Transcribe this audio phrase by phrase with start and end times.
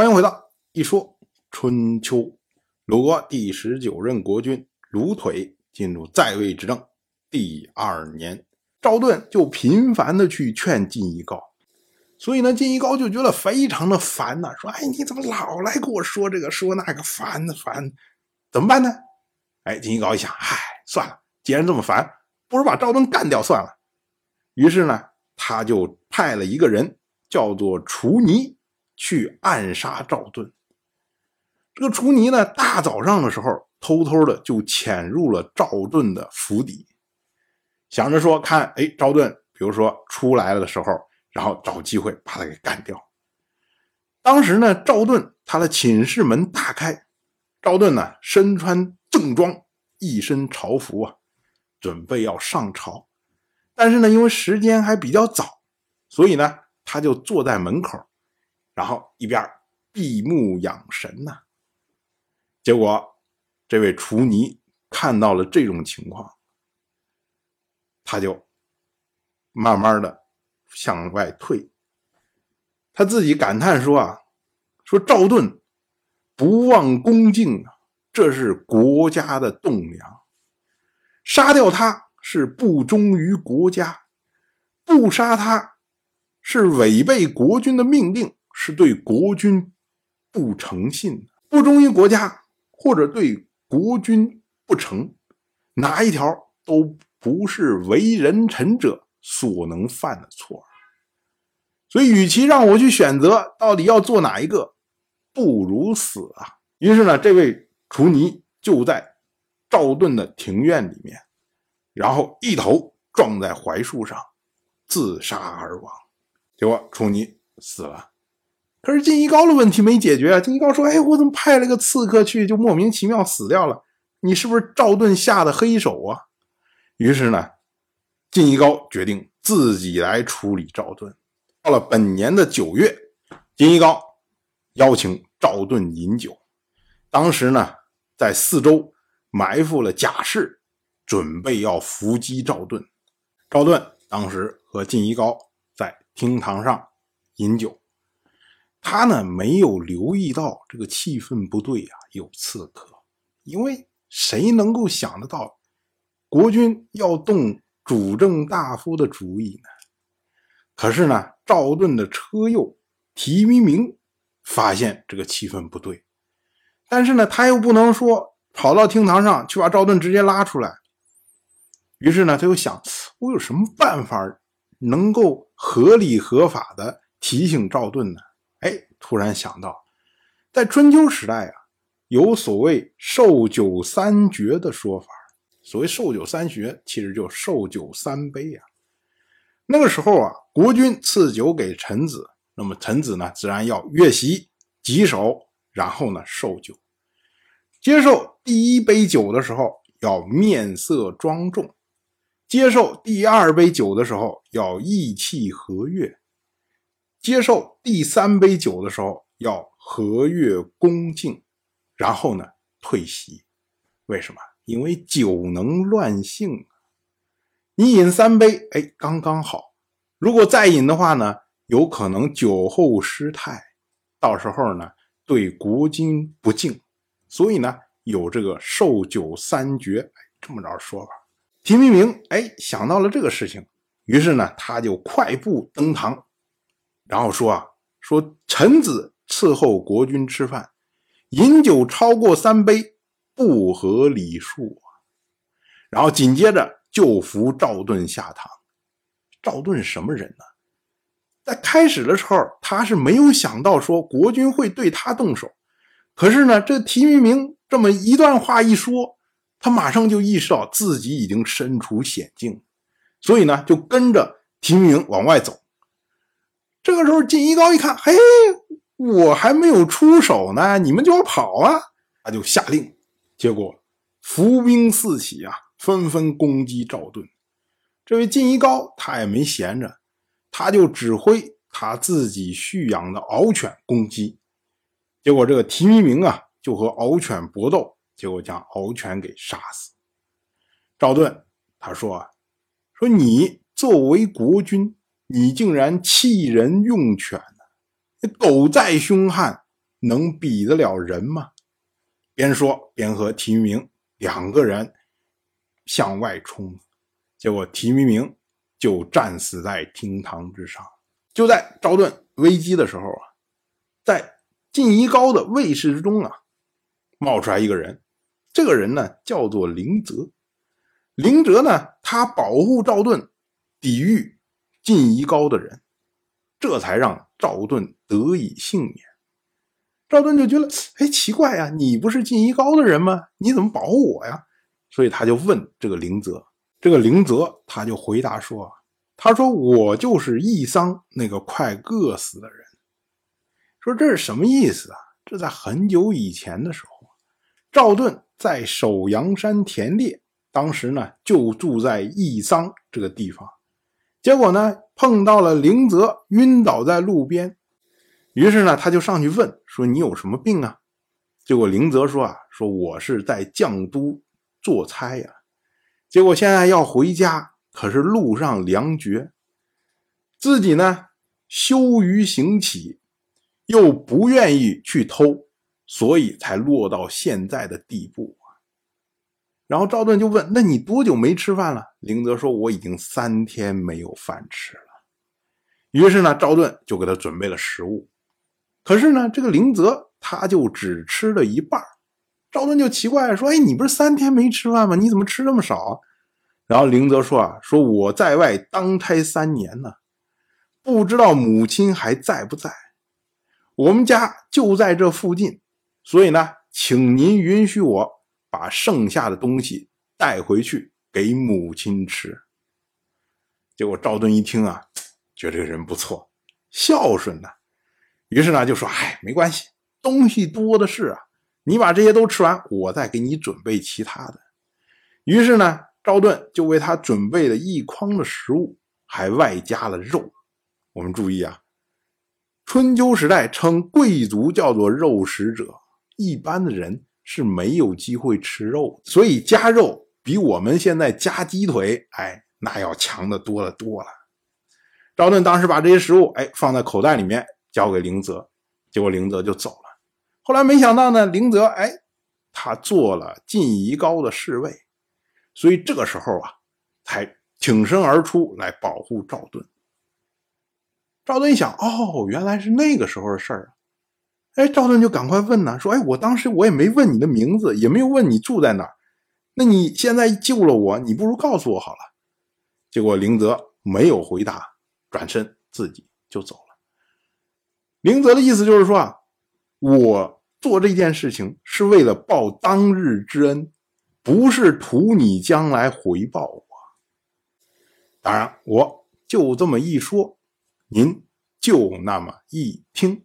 [0.00, 1.18] 欢迎回到一说
[1.50, 2.34] 春秋。
[2.86, 6.82] 鲁国第十九任国君鲁腿进入在位执政
[7.28, 8.46] 第二年，
[8.80, 11.38] 赵盾就频繁的去劝晋夷高，
[12.18, 17.92] 所以呢，晋夷高就觉得非常的烦呐，说：“哎，你怎么老来跟我说这个说那个，烦烦，
[18.50, 18.88] 怎么办呢？”
[19.64, 20.56] 哎，晋夷高一想，嗨，
[20.86, 22.10] 算了，既然这么烦，
[22.48, 23.78] 不如把赵盾干掉算了。
[24.54, 24.98] 于是呢，
[25.36, 26.96] 他就派了一个人，
[27.28, 28.56] 叫做楚尼。
[29.00, 30.52] 去暗杀赵盾。
[31.74, 36.86] 这个楚尼呢，大早上的时候，偷偷的就潜入了赵盾的府邸，
[37.88, 40.84] 想着说，看，哎，赵盾，比如说出来了的时候，
[41.30, 43.02] 然后找机会把他给干掉。
[44.20, 47.06] 当时呢，赵盾他的寝室门大开，
[47.62, 49.62] 赵盾呢身穿正装，
[49.98, 51.14] 一身朝服啊，
[51.80, 53.08] 准备要上朝。
[53.74, 55.62] 但是呢，因为时间还比较早，
[56.10, 58.09] 所以呢，他就坐在门口。
[58.80, 59.46] 然后一边
[59.92, 61.40] 闭目养神呢，
[62.62, 63.14] 结果
[63.68, 66.38] 这位厨尼看到了这种情况，
[68.02, 68.48] 他就
[69.52, 70.22] 慢慢的
[70.68, 71.70] 向外退。
[72.94, 74.18] 他自己感叹说：“啊，
[74.86, 75.60] 说赵盾
[76.34, 77.74] 不忘恭敬啊，
[78.10, 80.22] 这是国家的栋梁。
[81.22, 84.04] 杀掉他是不忠于国家，
[84.86, 85.74] 不杀他
[86.40, 89.72] 是违背国君的命令。”是对国君
[90.32, 95.14] 不诚信，不忠于国家，或者对国君不诚，
[95.74, 100.64] 哪一条都不是为人臣者所能犯的错。
[101.88, 104.76] 所以，与其让我去选择到底要做哪一个，
[105.32, 106.60] 不如死啊！
[106.78, 109.16] 于是呢，这位楚尼就在
[109.68, 111.18] 赵盾的庭院里面，
[111.92, 114.16] 然后一头撞在槐树上，
[114.86, 115.92] 自杀而亡。
[116.56, 118.09] 结果，楚尼死了。
[118.82, 120.40] 可是晋一高的问题没解决啊！
[120.40, 123.84] 晋一高说：“哎，我怎么派了个刺客去，就莫名其妙死掉了？
[124.20, 126.18] 你是不是赵盾下的黑手啊？”
[126.96, 127.50] 于是呢，
[128.30, 131.14] 晋一高决定自己来处理赵盾。
[131.62, 132.96] 到了本年的九月，
[133.54, 134.02] 晋一高
[134.74, 136.38] 邀请赵盾饮酒。
[137.10, 137.74] 当时呢，
[138.16, 138.94] 在四周
[139.30, 140.62] 埋伏了甲士，
[141.04, 142.82] 准备要伏击赵盾。
[143.50, 145.36] 赵盾当时和晋一高
[145.76, 146.88] 在厅堂上
[147.36, 147.79] 饮酒。
[148.80, 152.86] 他呢没有留意到这个气氛不对啊，有刺客。
[153.42, 155.58] 因为谁能够想得到
[156.28, 159.68] 国君要动主政大夫的主意呢？
[160.76, 162.78] 可是呢，赵盾的车右
[163.14, 163.98] 提明明
[164.42, 166.04] 发现这个气氛不对，
[166.88, 170.74] 但是呢，他又不能说跑到厅堂上去把赵盾直接拉出来。
[171.98, 172.80] 于是呢，他又想，
[173.18, 174.40] 我有什么办法
[174.78, 178.20] 能够合理合法的提醒赵盾呢？
[179.00, 179.76] 突然想到，
[180.52, 181.52] 在春秋时代啊，
[182.08, 185.08] 有所谓“寿酒三绝”的说法。
[185.62, 188.62] 所谓“寿酒三绝”，其实就寿酒三杯啊。
[189.66, 194.48] 那个时候啊，国君赐酒给臣子，那么臣子呢，自然要越席
[194.82, 195.40] 稽首，
[195.72, 196.76] 然后呢受酒。
[197.80, 201.64] 接受第一杯酒的时候，要面色庄重；
[202.48, 206.19] 接受第二杯酒的时候，要意气和悦。
[207.20, 211.42] 接受第三杯酒的时候要和悦恭敬，
[211.96, 212.46] 然后呢
[212.80, 213.44] 退席。
[214.06, 214.40] 为什么？
[214.64, 216.66] 因为酒能乱性。
[217.74, 219.74] 你饮三杯，哎，刚刚好。
[220.18, 221.36] 如果再饮的话呢，
[221.66, 223.62] 有可能酒后失态，
[224.18, 224.90] 到时候呢
[225.24, 226.82] 对国君不敬。
[227.28, 230.10] 所以呢有这个受酒三绝，
[230.40, 231.12] 这么着说法。
[231.62, 233.66] 提明明哎想到了这个事情，
[234.06, 236.26] 于是呢他就快步登堂。
[237.10, 237.66] 然后说啊，
[238.00, 240.70] 说臣子伺候国君吃饭，
[241.30, 242.94] 饮酒超过三杯，
[243.34, 245.02] 不合礼数啊。
[245.90, 248.48] 然后紧接着就扶赵盾下堂。
[249.42, 250.44] 赵盾什么人呢？
[251.42, 255.50] 在开始的时候，他是没有想到说国君会对他动手。
[256.14, 259.18] 可是呢，这提明明这么一段话一说，
[259.58, 262.62] 他马上就意识到自己已经身处险境，
[263.20, 265.58] 所以呢，就跟着提明明往外走。
[266.82, 268.12] 这个时候，晋一高一看，嘿，
[268.96, 271.78] 我还没有出手呢，你们就要跑啊！
[272.24, 272.96] 他就下令，
[273.36, 273.82] 结果
[274.22, 277.28] 伏兵四起啊，纷纷攻击赵盾。
[278.06, 280.00] 这位晋一高他也没闲着，
[280.50, 284.38] 他就指挥他自己蓄养的獒犬攻击。
[285.22, 289.92] 结果这个提弥明啊，就和獒犬搏斗，结果将獒犬给杀死。
[290.98, 291.44] 赵盾
[291.78, 292.30] 他说啊，
[292.94, 294.96] 说你作为国君。
[295.32, 297.40] 你竟然弃人用犬？
[298.36, 299.62] 狗再凶悍，
[300.00, 301.52] 能比得了人吗？
[302.34, 304.92] 边说边和提弥明两个人
[305.86, 306.80] 向外冲，
[307.38, 308.36] 结果提弥明
[308.76, 310.84] 就战死在厅堂之上。
[311.32, 313.22] 就在赵盾危机的时候啊，
[314.04, 314.34] 在
[314.72, 316.42] 晋夷高的卫士之中啊，
[317.18, 318.02] 冒出来一个人，
[318.52, 320.32] 这个人呢叫做灵泽。
[321.14, 323.30] 灵泽呢，他保护赵盾，
[323.80, 324.39] 抵御
[324.82, 325.82] 晋夷高的人，
[326.58, 328.96] 这才让赵盾得以幸免。
[330.08, 330.68] 赵盾就觉得，
[330.98, 333.28] 哎，奇怪呀，你不是晋夷高的人吗？
[333.38, 334.44] 你怎么保护我呀？
[334.90, 336.44] 所以他就问这个灵泽，
[336.80, 338.68] 这个灵泽他就回答说
[339.16, 342.58] ：“他说我就是义桑那个快饿死的人。”
[343.78, 344.98] 说这是什么意思啊？
[345.24, 347.06] 这在很久以前的时候，
[347.70, 353.48] 赵盾在首阳山田猎，当时呢就住在义桑这个地方，
[354.22, 357.56] 结果呢碰到了灵泽晕倒在路边。
[358.34, 360.78] 于是呢，他就上去问说：“你有什么病啊？”
[361.44, 364.22] 结果林泽说：“啊，说我是在绛都
[364.62, 365.28] 做差呀，
[366.08, 369.32] 结果现在要回家，可是路上粮绝，
[370.38, 371.06] 自己呢
[371.48, 373.00] 羞于行乞，
[373.66, 375.48] 又不愿意去偷，
[375.86, 378.36] 所以才落到现在的地步。”
[379.70, 384.82] 然后赵盾就问：“那你多久没吃饭了？”林泽说：“我已经三天没有饭吃了。”
[385.92, 388.08] 于是呢，赵盾就给他准备了食物。
[388.82, 391.80] 可是呢，这个灵泽他就只吃了一半
[392.50, 394.96] 赵盾就奇怪说：“哎，你不是三天没吃饭吗？
[394.96, 396.00] 你怎么吃这么少？”
[396.66, 399.92] 然后灵泽说：“啊，说我在外当差三年呢，
[400.82, 402.72] 不知道母亲还在不在。
[403.76, 405.60] 我们家就在这附近，
[406.02, 408.19] 所以呢，请您允许我
[408.50, 412.36] 把剩下的东西带回去给母亲吃。”
[413.76, 414.82] 结果赵盾一听啊，
[415.34, 416.30] 觉得这个人不错，
[416.70, 417.48] 孝顺呐。
[418.28, 419.68] 于是呢，就说：“哎，没关系，
[420.02, 421.18] 东西多的是啊，
[421.64, 424.40] 你把这些都吃完，我再给你准备其他的。”
[425.24, 430.32] 于是呢，赵盾就为他准备了一筐的食物，还外加了肉。
[430.92, 431.62] 我们注意啊，
[432.66, 435.80] 春秋时代称贵族叫做肉食者，
[436.16, 444.08] 一般的人是没有机会吃肉，所以加肉比我们现在加鸡腿，哎，那要强的多了多了。
[445.16, 447.46] 赵盾当时把这些食物，哎，放在口袋里面。
[447.72, 448.50] 交给灵泽，
[448.90, 450.00] 结果灵泽就走了。
[450.42, 451.88] 后来没想到呢，灵泽哎，
[452.50, 454.72] 他做了晋夷高的侍卫，
[455.54, 456.50] 所以这个时候啊，
[457.04, 459.64] 才挺身而出来保护赵盾。
[461.24, 463.70] 赵盾一想，哦，原来是那个时候的事儿啊！
[464.56, 468.94] 哎，赵盾就赶快问呢，说：“哎，我当时我也没问你的名字，也没有问你住在哪儿，
[469.54, 471.98] 那你现在救了我，你不如告诉我好了。”
[472.90, 474.66] 结果灵泽没有回答，
[475.10, 476.76] 转身自己就走了。
[478.00, 479.14] 灵泽的意思就是说啊，
[479.78, 483.70] 我做这件事情是为了报当日之恩，
[484.22, 486.66] 不是图你将来回报我。
[488.20, 490.38] 当然，我就这么一说，
[490.88, 491.24] 您
[491.60, 493.24] 就那么一听，